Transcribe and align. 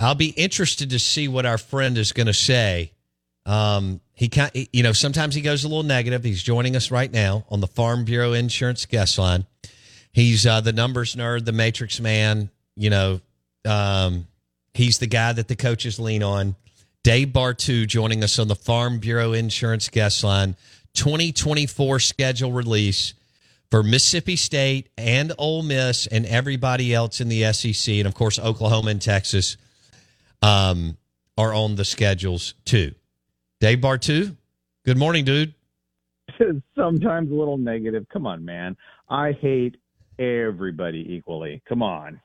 I'll 0.00 0.14
be 0.14 0.30
interested 0.30 0.90
to 0.90 0.98
see 0.98 1.28
what 1.28 1.44
our 1.44 1.58
friend 1.58 1.98
is 1.98 2.12
going 2.12 2.26
to 2.26 2.34
say. 2.34 2.92
Um, 3.44 4.00
he 4.14 4.28
can, 4.28 4.50
you 4.54 4.82
know, 4.82 4.92
sometimes 4.92 5.34
he 5.34 5.42
goes 5.42 5.64
a 5.64 5.68
little 5.68 5.82
negative. 5.82 6.24
He's 6.24 6.42
joining 6.42 6.74
us 6.74 6.90
right 6.90 7.10
now 7.12 7.44
on 7.50 7.60
the 7.60 7.66
Farm 7.66 8.04
Bureau 8.04 8.32
Insurance 8.32 8.86
guest 8.86 9.18
line. 9.18 9.46
He's 10.12 10.46
uh, 10.46 10.62
the 10.62 10.72
numbers 10.72 11.16
nerd, 11.16 11.44
the 11.44 11.52
matrix 11.52 12.00
man. 12.00 12.50
You 12.76 12.90
know, 12.90 13.20
um, 13.66 14.26
he's 14.74 14.98
the 14.98 15.06
guy 15.06 15.32
that 15.32 15.48
the 15.48 15.56
coaches 15.56 16.00
lean 16.00 16.22
on. 16.22 16.56
Dave 17.02 17.28
Bartoo 17.28 17.86
joining 17.86 18.24
us 18.24 18.38
on 18.38 18.48
the 18.48 18.56
Farm 18.56 18.98
Bureau 18.98 19.32
Insurance 19.32 19.88
guest 19.88 20.24
line. 20.24 20.56
2024 20.94 22.00
schedule 22.00 22.52
release 22.52 23.14
for 23.70 23.82
Mississippi 23.82 24.36
State 24.36 24.88
and 24.98 25.32
Ole 25.38 25.62
Miss 25.62 26.06
and 26.06 26.26
everybody 26.26 26.92
else 26.92 27.20
in 27.20 27.28
the 27.28 27.52
SEC, 27.52 27.94
and 27.94 28.06
of 28.06 28.14
course 28.14 28.38
Oklahoma 28.38 28.90
and 28.90 29.00
Texas, 29.00 29.56
um, 30.42 30.96
are 31.36 31.54
on 31.54 31.76
the 31.76 31.84
schedules 31.84 32.54
too. 32.64 32.94
Dave 33.60 33.78
Bartoo, 33.78 34.36
good 34.84 34.96
morning, 34.96 35.24
dude. 35.24 35.54
Sometimes 36.76 37.30
a 37.30 37.34
little 37.34 37.58
negative. 37.58 38.06
Come 38.12 38.26
on, 38.26 38.44
man. 38.44 38.76
I 39.08 39.32
hate 39.32 39.76
everybody 40.18 41.14
equally. 41.14 41.62
Come 41.68 41.82
on. 41.82 42.20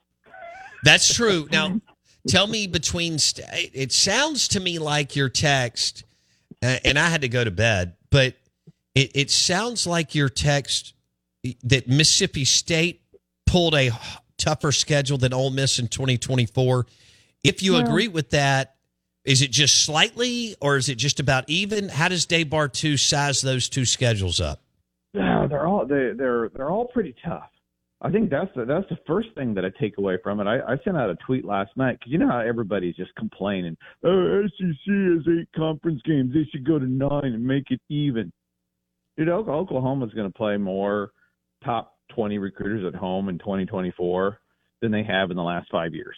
That's 0.84 1.14
true. 1.14 1.48
Now, 1.52 1.80
tell 2.28 2.48
me 2.48 2.68
between. 2.68 3.20
St- 3.20 3.72
it 3.74 3.92
sounds 3.92 4.48
to 4.50 4.60
me 4.60 4.80
like 4.80 5.16
your 5.16 5.30
text, 5.30 6.04
and 6.62 6.98
I 6.98 7.10
had 7.10 7.22
to 7.22 7.30
go 7.30 7.44
to 7.44 7.52
bed, 7.52 7.96
but 8.10 8.36
it, 8.94 9.12
it 9.16 9.32
sounds 9.32 9.86
like 9.86 10.16
your 10.16 10.30
text 10.30 10.94
that 11.64 11.88
Mississippi 11.88 12.46
State 12.46 13.02
pulled 13.46 13.76
a 13.76 13.92
tougher 14.38 14.72
schedule 14.72 15.18
than 15.18 15.34
Ole 15.34 15.52
Miss 15.52 15.80
in 15.80 15.88
2024. 15.88 16.86
If 17.48 17.62
you 17.64 17.78
agree 17.78 18.08
with 18.08 18.32
that, 18.32 18.76
is 19.24 19.42
it 19.42 19.52
just 19.52 19.84
slightly, 19.84 20.56
or 20.62 20.78
is 20.78 20.88
it 20.90 20.96
just 20.96 21.20
about 21.20 21.46
even? 21.48 21.90
How 21.90 22.08
does 22.08 22.26
Dave 22.26 22.48
Bartoo 22.48 22.98
size 22.98 23.42
those 23.42 23.68
two 23.70 23.86
schedules 23.86 24.40
up? 24.40 24.62
Yeah, 25.14 25.48
they're 25.50 25.66
all 25.66 25.86
they, 25.86 26.12
they're 26.16 26.50
they're 26.50 26.70
all 26.70 26.86
pretty 26.86 27.16
tough. 27.26 27.50
I 28.02 28.12
think 28.12 28.30
that's 28.30 28.52
the 28.56 28.66
that's 28.66 28.88
the 28.90 28.98
first 29.08 29.30
thing 29.36 29.54
that 29.56 29.66
I 29.66 29.70
take 29.80 29.98
away 29.98 30.18
from 30.22 30.40
it. 30.40 30.48
I, 30.48 30.60
I 30.60 30.78
sent 30.84 30.98
out 30.98 31.10
a 31.10 31.16
tweet 31.26 31.46
last 31.46 31.72
night 31.76 31.98
because 32.00 32.12
you 32.12 32.20
know 32.20 32.28
how 32.28 32.40
everybody's 32.40 32.96
just 32.96 33.16
complaining. 33.16 33.76
Oh, 34.04 34.44
SEC 34.58 34.94
has 34.94 35.26
eight 35.28 35.50
conference 35.56 36.02
games. 36.04 36.34
They 36.34 36.48
should 36.52 36.68
go 36.68 36.78
to 36.78 36.86
nine 36.86 37.34
and 37.34 37.44
make 37.44 37.72
it 37.72 37.82
even. 37.90 38.32
Dude, 39.18 39.30
Oklahoma's 39.30 40.14
going 40.14 40.30
to 40.30 40.38
play 40.38 40.58
more 40.58 41.12
top 41.64 41.98
20 42.14 42.38
recruiters 42.38 42.86
at 42.86 43.00
home 43.00 43.30
in 43.30 43.40
2024 43.40 44.40
than 44.82 44.92
they 44.92 45.04
have 45.04 45.32
in 45.32 45.38
the 45.38 45.44
last 45.44 45.70
five 45.72 45.96
years. 45.96 46.18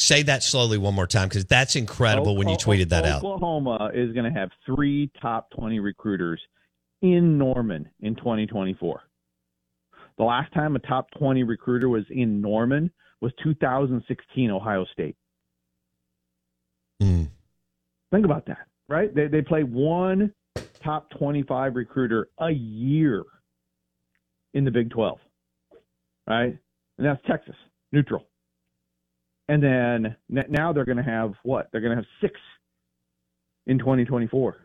Say 0.00 0.22
that 0.22 0.44
slowly 0.44 0.78
one 0.78 0.94
more 0.94 1.08
time 1.08 1.28
because 1.28 1.44
that's 1.44 1.74
incredible 1.74 2.36
when 2.36 2.48
you 2.48 2.56
tweeted 2.56 2.90
that 2.90 3.04
out. 3.04 3.18
Oklahoma 3.18 3.90
is 3.92 4.12
going 4.12 4.32
to 4.32 4.38
have 4.38 4.50
three 4.64 5.10
top 5.20 5.50
20 5.50 5.80
recruiters 5.80 6.40
in 7.02 7.36
Norman 7.36 7.88
in 8.00 8.14
2024. 8.14 9.02
The 10.16 10.24
last 10.24 10.52
time 10.54 10.76
a 10.76 10.78
top 10.78 11.10
20 11.18 11.42
recruiter 11.42 11.88
was 11.88 12.04
in 12.10 12.40
Norman 12.40 12.92
was 13.20 13.32
2016 13.42 14.50
Ohio 14.52 14.86
State. 14.92 15.16
Mm. 17.02 17.28
Think 18.12 18.24
about 18.24 18.46
that, 18.46 18.68
right? 18.88 19.12
They, 19.12 19.26
they 19.26 19.42
play 19.42 19.64
one 19.64 20.32
top 20.84 21.10
25 21.18 21.74
recruiter 21.74 22.28
a 22.38 22.50
year 22.50 23.24
in 24.54 24.64
the 24.64 24.70
Big 24.70 24.90
12, 24.90 25.18
right? 26.28 26.56
And 26.98 27.06
that's 27.06 27.20
Texas, 27.26 27.56
neutral. 27.90 28.26
And 29.48 29.62
then 29.62 30.16
now 30.28 30.72
they're 30.72 30.84
going 30.84 30.98
to 30.98 31.02
have 31.02 31.32
what? 31.42 31.68
They're 31.72 31.80
going 31.80 31.96
to 31.96 32.02
have 32.02 32.06
six 32.20 32.38
in 33.66 33.78
2024. 33.78 34.56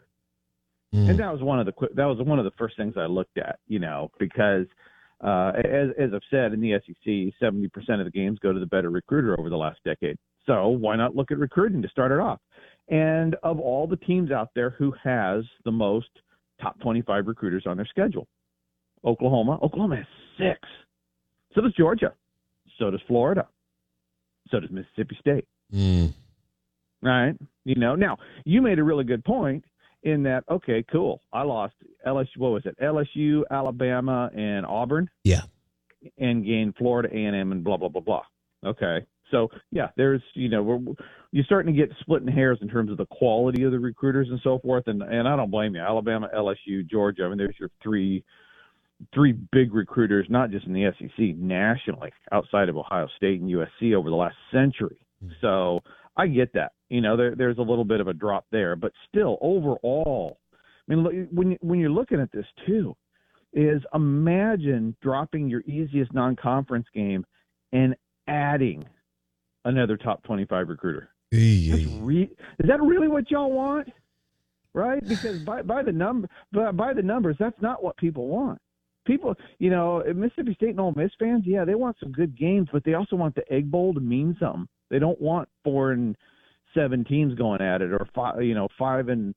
Mm. 0.94 1.09
And 1.09 1.20
that 1.20 1.31
was 1.31 1.42
one 1.42 1.59
of 1.59 1.66
the 1.66 1.73
that 1.95 2.05
was 2.05 2.17
one 2.20 2.38
of 2.38 2.45
the 2.45 2.52
first 2.58 2.77
things 2.77 2.95
I 2.98 3.05
looked 3.05 3.38
at, 3.38 3.60
you 3.67 3.80
know, 3.80 4.11
because 4.20 4.67
uh, 5.23 5.54
as, 5.55 5.89
as 5.98 6.10
I've 6.14 6.21
said 6.30 6.54
in 6.54 6.60
the 6.60 6.73
SEC, 6.86 7.33
70% 7.42 7.99
of 7.99 8.05
the 8.05 8.11
games 8.11 8.39
go 8.39 8.52
to 8.52 8.60
the 8.60 8.66
better 8.66 8.89
recruiter 8.89 9.39
over 9.39 9.49
the 9.49 9.58
last 9.58 9.80
decade. 9.86 10.17
So 10.45 10.67
why 10.67 10.98
not 10.98 11.15
look 11.15 11.32
at 11.32 11.38
recruiting 11.38 11.82
to 11.82 11.88
start 11.88 12.11
it 12.11 12.20
off? 12.20 12.39
And 12.89 13.36
of 13.44 13.60
all 13.60 13.88
the 13.88 13.95
teams 13.95 14.32
out 14.32 14.50
there, 14.54 14.71
who 14.71 14.94
has 15.04 15.45
the 15.64 15.71
most 15.71 16.10
top 16.61 16.77
25 16.82 17.27
recruiters 17.27 17.64
on 17.65 17.77
their 17.77 17.86
schedule? 17.86 18.27
Oklahoma. 19.05 19.60
Oklahoma 19.64 19.98
has 19.98 20.05
six. 20.38 20.60
So 21.55 21.61
does 21.61 21.73
Georgia. 21.73 22.14
So 22.77 22.92
does 22.92 23.02
Florida. 23.08 23.48
So 24.49 24.59
does 24.59 24.71
Mississippi 24.71 25.17
State. 25.20 25.48
Mm. 25.73 26.14
Right? 27.02 27.36
You 27.65 27.76
know, 27.76 27.95
now 27.95 28.17
you 28.45 28.61
made 28.61 28.80
a 28.80 28.83
really 28.83 29.04
good 29.04 29.23
point 29.23 29.64
in 30.04 30.23
that, 30.23 30.43
okay, 30.49 30.83
cool. 30.92 31.21
I 31.31 31.43
lost 31.43 31.73
LSU, 32.05 32.37
what 32.37 32.52
was 32.52 32.65
it? 32.65 32.77
LSU, 32.82 33.43
Alabama, 33.49 34.30
and 34.36 34.65
Auburn. 34.65 35.09
Yeah. 35.23 35.42
And 36.17 36.45
gained 36.45 36.76
Florida, 36.77 37.09
A&M, 37.11 37.52
and 37.52 37.64
blah, 37.64 37.77
blah, 37.77 37.89
blah, 37.89 38.02
blah. 38.02 38.23
Okay. 38.65 39.05
So 39.32 39.49
yeah, 39.71 39.87
there's 39.98 40.21
you 40.36 40.48
know 40.48 40.61
we're, 40.61 40.80
you're 41.32 41.43
starting 41.45 41.73
to 41.73 41.80
get 41.80 41.95
splitting 41.99 42.27
hairs 42.27 42.59
in 42.61 42.70
terms 42.70 42.92
of 42.92 42.98
the 42.98 43.08
quality 43.08 43.64
of 43.64 43.71
the 43.71 43.80
recruiters 43.80 44.27
and 44.30 44.39
so 44.43 44.59
forth, 44.59 44.83
and 44.87 45.02
and 45.02 45.27
I 45.27 45.36
don't 45.36 45.49
blame 45.49 45.76
you. 45.76 45.82
Alabama, 45.82 46.30
LSU, 46.36 46.87
Georgia. 46.87 47.23
I 47.23 47.30
mean, 47.30 47.39
there's 47.39 47.55
your 47.59 47.71
three 47.82 48.23
three 49.14 49.33
big 49.52 49.73
recruiters, 49.73 50.27
not 50.30 50.52
just 50.52 50.65
in 50.65 50.73
the 50.73 50.91
SEC, 50.99 51.36
nationally, 51.37 52.11
outside 52.31 52.69
of 52.69 52.77
Ohio 52.77 53.08
State 53.17 53.41
and 53.41 53.49
USC 53.49 53.93
over 53.95 54.09
the 54.09 54.15
last 54.15 54.36
century. 54.52 55.05
Mm-hmm. 55.23 55.33
So 55.41 55.81
I 56.17 56.27
get 56.27 56.53
that. 56.53 56.73
You 56.89 57.02
know, 57.02 57.17
there, 57.17 57.36
there's 57.36 57.58
a 57.58 57.61
little 57.61 57.86
bit 57.86 57.99
of 57.99 58.08
a 58.08 58.14
drop 58.14 58.45
there, 58.52 58.75
but 58.75 58.91
still, 59.09 59.37
overall, 59.41 60.37
I 60.87 60.95
mean, 60.95 61.27
when 61.31 61.58
when 61.61 61.80
you're 61.80 61.89
looking 61.89 62.19
at 62.19 62.31
this 62.31 62.45
too, 62.67 62.95
is 63.53 63.81
imagine 63.93 64.95
dropping 65.02 65.49
your 65.49 65.61
easiest 65.61 66.14
non-conference 66.14 66.87
game 66.93 67.25
and 67.71 67.95
adding 68.27 68.85
another 69.65 69.97
top 69.97 70.23
25 70.23 70.70
recruiter. 70.70 71.09
Re- 72.02 72.30
is 72.59 72.67
that 72.67 72.81
really 72.81 73.08
what 73.08 73.31
y'all 73.31 73.52
want? 73.52 73.91
Right? 74.73 75.08
Because 75.08 75.39
by, 75.39 75.61
by 75.61 75.83
the 75.83 75.91
number 75.91 76.27
by, 76.52 76.71
by 76.71 76.93
the 76.93 77.02
numbers, 77.02 77.35
that's 77.39 77.59
not 77.61 77.83
what 77.83 77.95
people 77.97 78.27
want. 78.27 78.59
People, 79.05 79.36
you 79.59 79.69
know, 79.69 80.02
Mississippi 80.15 80.53
State 80.53 80.69
and 80.69 80.80
Ole 80.80 80.93
Miss 80.95 81.11
fans, 81.19 81.43
yeah, 81.45 81.65
they 81.65 81.75
want 81.75 81.97
some 81.99 82.11
good 82.11 82.37
games, 82.37 82.69
but 82.71 82.83
they 82.86 82.93
also 82.93 83.15
want 83.15 83.36
the 83.36 83.43
Egg 83.52 83.69
Bowl 83.69 83.93
to 83.93 83.99
mean 83.99 84.36
something. 84.39 84.67
They 84.89 84.99
don't 84.99 85.19
want 85.19 85.49
four 85.64 85.91
and 85.91 86.15
seven 86.73 87.03
teams 87.03 87.36
going 87.36 87.61
at 87.61 87.81
it, 87.81 87.91
or 87.91 88.08
five, 88.15 88.41
you 88.43 88.55
know, 88.55 88.67
five 88.77 89.09
and 89.09 89.36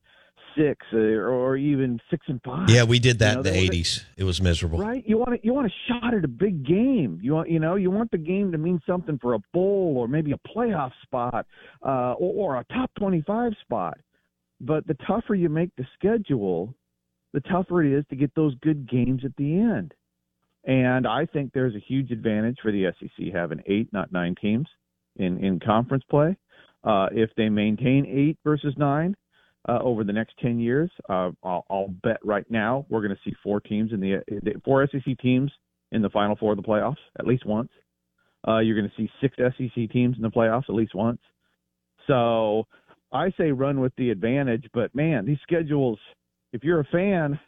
six 0.57 0.87
uh, 0.93 0.97
or 0.97 1.57
even 1.57 2.01
six 2.11 2.27
and 2.29 2.41
five. 2.45 2.69
Yeah, 2.71 2.85
we 2.85 2.99
did 2.99 3.19
that 3.19 3.29
you 3.29 3.35
know, 3.35 3.41
in 3.41 3.45
the 3.45 3.57
eighties. 3.57 4.05
It 4.17 4.25
was 4.25 4.41
miserable. 4.41 4.79
Right? 4.79 5.05
You 5.07 5.19
want 5.19 5.45
you 5.45 5.53
want 5.53 5.67
a 5.67 5.75
shot 5.89 6.15
at 6.15 6.25
a 6.25 6.29
big 6.29 6.65
game. 6.65 7.21
You 7.23 7.35
want 7.35 7.51
you 7.51 7.59
know 7.59 7.75
you 7.77 7.91
want 7.91 8.11
the 8.11 8.19
game 8.19 8.53
to 8.53 8.59
mean 8.59 8.81
something 8.87 9.19
for 9.19 9.35
a 9.35 9.39
bowl 9.53 9.95
or 9.97 10.09
maybe 10.09 10.33
a 10.33 10.49
playoff 10.49 10.93
spot 11.03 11.47
uh, 11.85 12.13
or, 12.13 12.55
or 12.55 12.57
a 12.57 12.65
top 12.73 12.91
twenty 12.99 13.23
five 13.27 13.53
spot. 13.63 13.99
But 14.61 14.87
the 14.87 14.97
tougher 15.07 15.35
you 15.35 15.49
make 15.49 15.71
the 15.77 15.87
schedule, 15.99 16.75
the 17.37 17.41
tougher 17.43 17.85
it 17.85 17.93
is 17.93 18.05
to 18.09 18.17
get 18.17 18.35
those 18.35 18.55
good 18.63 18.89
games 18.89 19.23
at 19.23 19.37
the 19.37 19.59
end. 19.61 19.93
And 20.65 21.07
I 21.07 21.27
think 21.27 21.53
there's 21.53 21.75
a 21.75 21.85
huge 21.87 22.11
advantage 22.11 22.57
for 22.63 22.73
the 22.73 22.91
SEC 22.99 23.27
having 23.33 23.63
eight, 23.67 23.93
not 23.93 24.11
nine 24.11 24.35
teams 24.41 24.67
in 25.17 25.45
in 25.45 25.61
conference 25.61 26.05
play. 26.11 26.37
Uh, 26.83 27.09
if 27.13 27.31
they 27.37 27.49
maintain 27.49 28.07
eight 28.07 28.39
versus 28.43 28.75
nine, 28.79 29.15
uh, 29.69 29.79
over 29.83 30.05
the 30.05 30.13
next 30.13 30.35
10 30.39 30.59
years. 30.59 30.91
Uh, 31.09 31.31
I'll, 31.43 31.67
I'll, 31.69 31.89
bet 32.03 32.19
right 32.25 32.49
now 32.51 32.87
we're 32.89 33.03
going 33.03 33.15
to 33.15 33.21
see 33.29 33.35
four 33.43 33.61
teams 33.61 33.93
in 33.93 34.01
the 34.01 34.23
four 34.65 34.87
SEC 34.91 35.19
teams 35.19 35.51
in 35.93 36.03
the 36.03 36.11
Final 36.11 36.37
Four 36.37 36.53
of 36.53 36.57
the 36.57 36.63
playoffs 36.63 36.97
at 37.19 37.27
least 37.27 37.45
once. 37.45 37.71
Uh, 38.47 38.59
you're 38.59 38.79
going 38.79 38.89
to 38.89 38.97
see 38.97 39.11
six 39.21 39.37
SEC 39.37 39.91
teams 39.91 40.17
in 40.17 40.23
the 40.23 40.31
playoffs 40.31 40.69
at 40.69 40.75
least 40.75 40.95
once. 40.95 41.21
So 42.07 42.67
I 43.13 43.33
say 43.37 43.51
run 43.51 43.81
with 43.81 43.93
the 43.97 44.11
advantage, 44.11 44.67
but 44.73 44.95
man, 44.95 45.27
these 45.27 45.39
schedules. 45.43 45.99
If 46.57 46.65
you're 46.65 46.81
a 46.81 46.85
fan, 46.87 47.39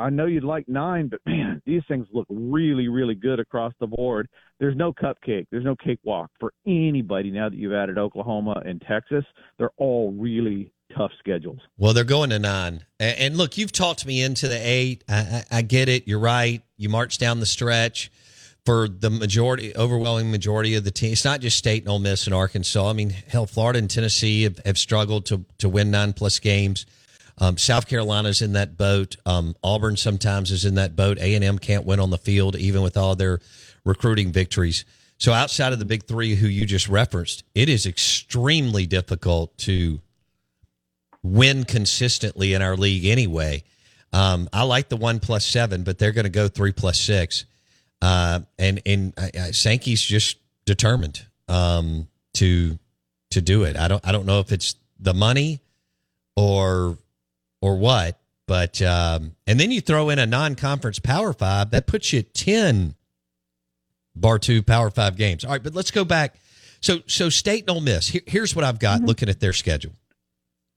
I 0.00 0.10
know 0.10 0.26
you'd 0.26 0.42
like 0.42 0.68
nine, 0.68 1.06
but 1.06 1.20
man, 1.24 1.62
these 1.64 1.82
things 1.86 2.08
look 2.12 2.26
really, 2.28 2.88
really 2.88 3.14
good 3.14 3.38
across 3.38 3.72
the 3.78 3.86
board. 3.86 4.28
There's 4.58 4.74
no 4.74 4.92
cupcake. 4.92 5.46
There's 5.52 5.64
no 5.64 5.76
cakewalk 5.76 6.32
for 6.40 6.52
anybody 6.66 7.30
now 7.30 7.48
that 7.48 7.56
you've 7.56 7.72
added 7.72 7.98
Oklahoma 7.98 8.60
and 8.66 8.82
Texas. 8.82 9.24
They're 9.58 9.70
all 9.76 10.10
really 10.10 10.72
tough 10.96 11.12
schedules. 11.20 11.60
Well, 11.76 11.92
they're 11.92 12.02
going 12.02 12.30
to 12.30 12.40
nine. 12.40 12.84
And 12.98 13.36
look, 13.36 13.56
you've 13.56 13.70
talked 13.70 14.04
me 14.04 14.22
into 14.22 14.48
the 14.48 14.58
eight. 14.60 15.04
I, 15.08 15.14
I, 15.14 15.58
I 15.58 15.62
get 15.62 15.88
it. 15.88 16.08
You're 16.08 16.18
right. 16.18 16.60
You 16.76 16.88
march 16.88 17.18
down 17.18 17.38
the 17.38 17.46
stretch 17.46 18.10
for 18.66 18.88
the 18.88 19.08
majority, 19.08 19.72
overwhelming 19.76 20.32
majority 20.32 20.74
of 20.74 20.82
the 20.82 20.90
team. 20.90 21.12
It's 21.12 21.24
not 21.24 21.40
just 21.40 21.56
State 21.56 21.84
and 21.84 21.90
Ole 21.92 22.00
Miss 22.00 22.26
and 22.26 22.34
Arkansas. 22.34 22.90
I 22.90 22.92
mean, 22.92 23.10
hell, 23.10 23.46
Florida 23.46 23.78
and 23.78 23.88
Tennessee 23.88 24.42
have, 24.42 24.58
have 24.66 24.78
struggled 24.78 25.26
to 25.26 25.44
to 25.58 25.68
win 25.68 25.92
nine 25.92 26.12
plus 26.12 26.40
games. 26.40 26.86
Um, 27.40 27.56
South 27.56 27.86
Carolina's 27.86 28.42
in 28.42 28.52
that 28.54 28.76
boat. 28.76 29.16
Um, 29.24 29.54
Auburn 29.62 29.96
sometimes 29.96 30.50
is 30.50 30.64
in 30.64 30.74
that 30.74 30.96
boat. 30.96 31.18
A 31.18 31.34
and 31.34 31.44
M 31.44 31.58
can't 31.58 31.86
win 31.86 32.00
on 32.00 32.10
the 32.10 32.18
field 32.18 32.56
even 32.56 32.82
with 32.82 32.96
all 32.96 33.14
their 33.14 33.40
recruiting 33.84 34.32
victories. 34.32 34.84
So 35.18 35.32
outside 35.32 35.72
of 35.72 35.78
the 35.78 35.84
big 35.84 36.04
three 36.04 36.34
who 36.34 36.46
you 36.46 36.66
just 36.66 36.88
referenced, 36.88 37.44
it 37.54 37.68
is 37.68 37.86
extremely 37.86 38.86
difficult 38.86 39.56
to 39.58 40.00
win 41.22 41.64
consistently 41.64 42.54
in 42.54 42.62
our 42.62 42.76
league 42.76 43.04
anyway. 43.04 43.64
Um, 44.12 44.48
I 44.52 44.62
like 44.62 44.88
the 44.88 44.96
one 44.96 45.20
plus 45.20 45.44
seven, 45.44 45.82
but 45.82 45.98
they're 45.98 46.12
going 46.12 46.24
to 46.24 46.30
go 46.30 46.48
three 46.48 46.72
plus 46.72 46.98
six. 46.98 47.44
Uh, 48.00 48.40
and 48.58 48.80
and 48.86 49.12
uh, 49.18 49.52
Sankey's 49.52 50.00
just 50.00 50.38
determined 50.64 51.26
um, 51.48 52.08
to 52.34 52.78
to 53.30 53.40
do 53.40 53.64
it. 53.64 53.76
I 53.76 53.88
don't 53.88 54.06
I 54.06 54.12
don't 54.12 54.26
know 54.26 54.38
if 54.40 54.52
it's 54.52 54.76
the 55.00 55.14
money 55.14 55.60
or 56.36 56.96
or 57.60 57.76
what, 57.76 58.18
but 58.46 58.80
um, 58.82 59.34
and 59.46 59.58
then 59.58 59.70
you 59.70 59.80
throw 59.80 60.10
in 60.10 60.18
a 60.18 60.26
non-conference 60.26 60.98
Power 60.98 61.32
Five 61.32 61.70
that 61.70 61.86
puts 61.86 62.12
you 62.12 62.20
at 62.20 62.34
ten 62.34 62.94
Bartoo 64.18 64.66
Power 64.66 64.90
Five 64.90 65.16
games. 65.16 65.44
All 65.44 65.52
right, 65.52 65.62
but 65.62 65.74
let's 65.74 65.90
go 65.90 66.04
back. 66.04 66.36
So 66.80 67.00
so 67.06 67.28
State 67.28 67.62
and 67.62 67.70
Ole 67.70 67.80
Miss. 67.80 68.08
Here, 68.08 68.22
here's 68.26 68.54
what 68.54 68.64
I've 68.64 68.78
got 68.78 68.98
mm-hmm. 68.98 69.06
looking 69.06 69.28
at 69.28 69.40
their 69.40 69.52
schedule. 69.52 69.92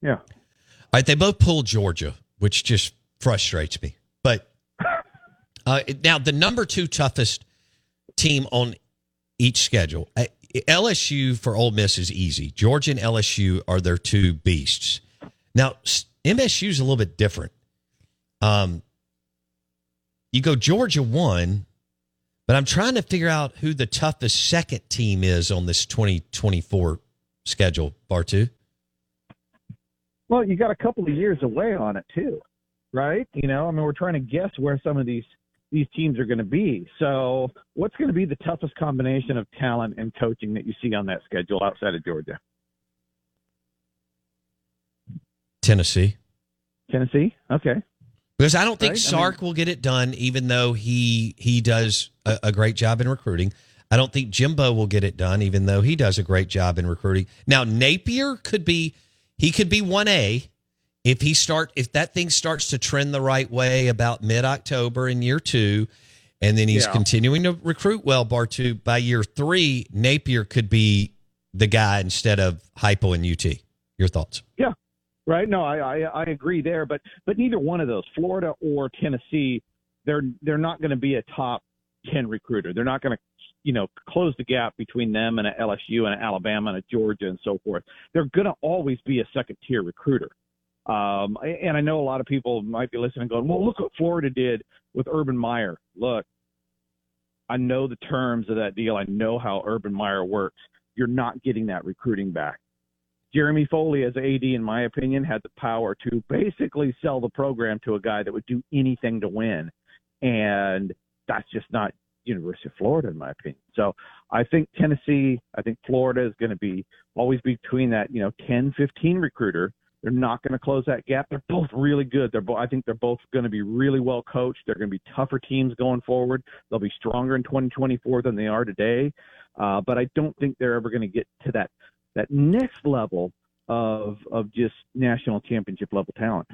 Yeah. 0.00 0.16
All 0.16 0.98
right, 0.98 1.06
they 1.06 1.14
both 1.14 1.38
pulled 1.38 1.66
Georgia, 1.66 2.14
which 2.38 2.64
just 2.64 2.94
frustrates 3.20 3.80
me. 3.80 3.96
But 4.22 4.52
uh, 5.66 5.80
now 6.04 6.18
the 6.18 6.32
number 6.32 6.66
two 6.66 6.86
toughest 6.86 7.44
team 8.16 8.46
on 8.52 8.74
each 9.38 9.58
schedule. 9.58 10.10
LSU 10.68 11.38
for 11.38 11.56
Ole 11.56 11.70
Miss 11.70 11.96
is 11.96 12.12
easy. 12.12 12.50
Georgia 12.50 12.90
and 12.90 13.00
LSU 13.00 13.62
are 13.66 13.80
their 13.80 13.96
two 13.96 14.34
beasts. 14.34 15.00
Now 15.54 15.76
MSU 16.24 16.68
is 16.68 16.80
a 16.80 16.84
little 16.84 16.96
bit 16.96 17.16
different. 17.16 17.52
Um, 18.40 18.82
you 20.32 20.40
go 20.40 20.54
Georgia 20.54 21.02
one, 21.02 21.66
but 22.46 22.56
I'm 22.56 22.64
trying 22.64 22.94
to 22.94 23.02
figure 23.02 23.28
out 23.28 23.56
who 23.58 23.74
the 23.74 23.86
toughest 23.86 24.48
second 24.48 24.88
team 24.88 25.24
is 25.24 25.50
on 25.50 25.66
this 25.66 25.86
2024 25.86 27.00
schedule, 27.44 27.94
Bartoo. 28.10 28.50
Well, 30.28 30.44
you 30.44 30.56
got 30.56 30.70
a 30.70 30.76
couple 30.76 31.02
of 31.02 31.10
years 31.10 31.38
away 31.42 31.74
on 31.74 31.96
it 31.96 32.06
too, 32.14 32.40
right? 32.92 33.28
You 33.34 33.48
know, 33.48 33.68
I 33.68 33.70
mean, 33.70 33.82
we're 33.82 33.92
trying 33.92 34.14
to 34.14 34.20
guess 34.20 34.50
where 34.58 34.80
some 34.82 34.96
of 34.96 35.06
these 35.06 35.24
these 35.70 35.86
teams 35.96 36.18
are 36.18 36.26
going 36.26 36.38
to 36.38 36.44
be. 36.44 36.86
So, 36.98 37.50
what's 37.74 37.96
going 37.96 38.08
to 38.08 38.14
be 38.14 38.26
the 38.26 38.36
toughest 38.36 38.74
combination 38.76 39.38
of 39.38 39.46
talent 39.58 39.94
and 39.96 40.12
coaching 40.20 40.52
that 40.54 40.66
you 40.66 40.74
see 40.82 40.94
on 40.94 41.06
that 41.06 41.20
schedule 41.24 41.62
outside 41.64 41.94
of 41.94 42.04
Georgia? 42.04 42.38
Tennessee. 45.62 46.16
Tennessee. 46.90 47.34
Okay. 47.50 47.82
Because 48.38 48.54
I 48.54 48.64
don't 48.64 48.78
think 48.78 48.92
right? 48.92 48.98
Sark 48.98 49.36
I 49.38 49.40
mean, 49.40 49.46
will 49.46 49.54
get 49.54 49.68
it 49.68 49.80
done, 49.80 50.14
even 50.14 50.48
though 50.48 50.72
he 50.72 51.34
he 51.38 51.60
does 51.60 52.10
a, 52.26 52.38
a, 52.44 52.52
great 52.52 52.74
job 52.74 53.00
in 53.00 53.08
recruiting. 53.08 53.52
I 53.90 53.96
don't 53.96 54.12
think 54.12 54.30
Jimbo 54.30 54.72
will 54.72 54.86
get 54.86 55.04
it 55.04 55.16
done, 55.16 55.42
even 55.42 55.66
though 55.66 55.80
he 55.80 55.96
does 55.96 56.18
a 56.18 56.22
great 56.22 56.48
job 56.48 56.78
in 56.78 56.86
recruiting. 56.86 57.26
Now 57.46 57.62
Napier 57.62 58.36
could 58.36 58.64
be 58.64 58.94
he 59.38 59.52
could 59.52 59.68
be 59.68 59.80
one 59.80 60.08
A 60.08 60.50
if 61.04 61.20
he 61.20 61.34
start 61.34 61.72
if 61.76 61.92
that 61.92 62.14
thing 62.14 62.30
starts 62.30 62.70
to 62.70 62.78
trend 62.78 63.14
the 63.14 63.20
right 63.20 63.50
way 63.50 63.88
about 63.88 64.22
mid 64.22 64.44
October 64.44 65.08
in 65.08 65.22
year 65.22 65.38
two, 65.38 65.86
and 66.40 66.58
then 66.58 66.68
he's 66.68 66.86
yeah. 66.86 66.92
continuing 66.92 67.44
to 67.44 67.52
recruit 67.62 68.04
well. 68.04 68.26
Bartoo 68.26 68.82
by 68.82 68.96
year 68.96 69.22
three, 69.22 69.86
Napier 69.92 70.44
could 70.44 70.68
be 70.68 71.14
the 71.54 71.66
guy 71.66 72.00
instead 72.00 72.40
of 72.40 72.62
Heupel 72.78 73.14
and 73.14 73.24
UT. 73.24 73.58
Your 73.98 74.08
thoughts? 74.08 74.42
Yeah, 74.56 74.72
Right. 75.26 75.48
No, 75.48 75.62
I, 75.62 75.78
I, 75.78 75.98
I 76.00 76.22
agree 76.24 76.62
there, 76.62 76.84
but 76.84 77.00
but 77.26 77.38
neither 77.38 77.58
one 77.58 77.80
of 77.80 77.86
those, 77.86 78.02
Florida 78.16 78.54
or 78.60 78.90
Tennessee, 79.00 79.62
they're 80.04 80.22
they're 80.42 80.58
not 80.58 80.80
going 80.80 80.90
to 80.90 80.96
be 80.96 81.14
a 81.14 81.22
top 81.36 81.62
ten 82.12 82.26
recruiter. 82.28 82.72
They're 82.74 82.84
not 82.84 83.02
going 83.02 83.16
to 83.16 83.22
you 83.62 83.72
know 83.72 83.86
close 84.08 84.34
the 84.36 84.44
gap 84.44 84.76
between 84.76 85.12
them 85.12 85.38
and 85.38 85.46
a 85.46 85.52
LSU 85.52 86.06
and 86.06 86.20
a 86.20 86.24
Alabama 86.24 86.70
and 86.70 86.78
a 86.78 86.82
Georgia 86.90 87.28
and 87.28 87.38
so 87.44 87.60
forth. 87.64 87.84
They're 88.12 88.28
going 88.34 88.46
to 88.46 88.54
always 88.62 88.98
be 89.06 89.20
a 89.20 89.28
second 89.32 89.56
tier 89.66 89.82
recruiter. 89.84 90.30
Um, 90.86 91.36
and 91.42 91.76
I 91.76 91.80
know 91.80 92.00
a 92.00 92.02
lot 92.02 92.20
of 92.20 92.26
people 92.26 92.60
might 92.62 92.90
be 92.90 92.98
listening, 92.98 93.28
going, 93.28 93.46
"Well, 93.46 93.64
look 93.64 93.78
what 93.78 93.92
Florida 93.96 94.28
did 94.28 94.62
with 94.94 95.06
Urban 95.06 95.38
Meyer." 95.38 95.78
Look, 95.94 96.26
I 97.48 97.56
know 97.58 97.86
the 97.86 97.96
terms 97.96 98.48
of 98.50 98.56
that 98.56 98.74
deal. 98.74 98.96
I 98.96 99.04
know 99.06 99.38
how 99.38 99.62
Urban 99.64 99.94
Meyer 99.94 100.24
works. 100.24 100.58
You're 100.96 101.06
not 101.06 101.40
getting 101.44 101.66
that 101.66 101.84
recruiting 101.84 102.32
back. 102.32 102.58
Jeremy 103.34 103.66
Foley, 103.70 104.04
as 104.04 104.16
AD, 104.16 104.42
in 104.42 104.62
my 104.62 104.82
opinion, 104.82 105.24
had 105.24 105.42
the 105.42 105.50
power 105.58 105.96
to 106.10 106.22
basically 106.28 106.94
sell 107.02 107.20
the 107.20 107.30
program 107.30 107.80
to 107.84 107.94
a 107.94 108.00
guy 108.00 108.22
that 108.22 108.32
would 108.32 108.46
do 108.46 108.62
anything 108.72 109.20
to 109.20 109.28
win. 109.28 109.70
And 110.20 110.92
that's 111.26 111.50
just 111.50 111.66
not 111.72 111.92
University 112.24 112.68
of 112.68 112.74
Florida, 112.76 113.08
in 113.08 113.18
my 113.18 113.30
opinion. 113.30 113.60
So 113.74 113.94
I 114.30 114.44
think 114.44 114.68
Tennessee, 114.78 115.40
I 115.56 115.62
think 115.62 115.78
Florida 115.86 116.26
is 116.26 116.32
going 116.38 116.50
to 116.50 116.56
be 116.56 116.84
always 117.14 117.40
between 117.40 117.90
that, 117.90 118.10
you 118.10 118.20
know, 118.20 118.32
10, 118.46 118.74
15 118.76 119.16
recruiter. 119.16 119.72
They're 120.02 120.12
not 120.12 120.42
going 120.42 120.52
to 120.52 120.58
close 120.58 120.84
that 120.86 121.06
gap. 121.06 121.26
They're 121.30 121.44
both 121.48 121.68
really 121.72 122.04
good. 122.04 122.32
They're 122.32 122.40
both, 122.40 122.58
I 122.58 122.66
think 122.66 122.84
they're 122.84 122.94
both 122.94 123.20
going 123.32 123.44
to 123.44 123.48
be 123.48 123.62
really 123.62 124.00
well 124.00 124.22
coached. 124.22 124.58
They're 124.66 124.74
going 124.74 124.90
to 124.90 124.98
be 124.98 125.02
tougher 125.14 125.38
teams 125.38 125.74
going 125.76 126.00
forward. 126.00 126.42
They'll 126.68 126.80
be 126.80 126.92
stronger 126.96 127.36
in 127.36 127.44
2024 127.44 128.22
than 128.22 128.34
they 128.34 128.48
are 128.48 128.64
today. 128.64 129.12
Uh, 129.60 129.80
but 129.86 129.98
I 129.98 130.08
don't 130.16 130.36
think 130.38 130.56
they're 130.58 130.74
ever 130.74 130.90
going 130.90 131.02
to 131.02 131.06
get 131.06 131.26
to 131.44 131.52
that 131.52 131.70
that 132.14 132.30
next 132.30 132.84
level 132.84 133.32
of 133.68 134.18
of 134.30 134.52
just 134.52 134.74
national 134.94 135.40
championship 135.40 135.88
level 135.92 136.12
talent. 136.18 136.48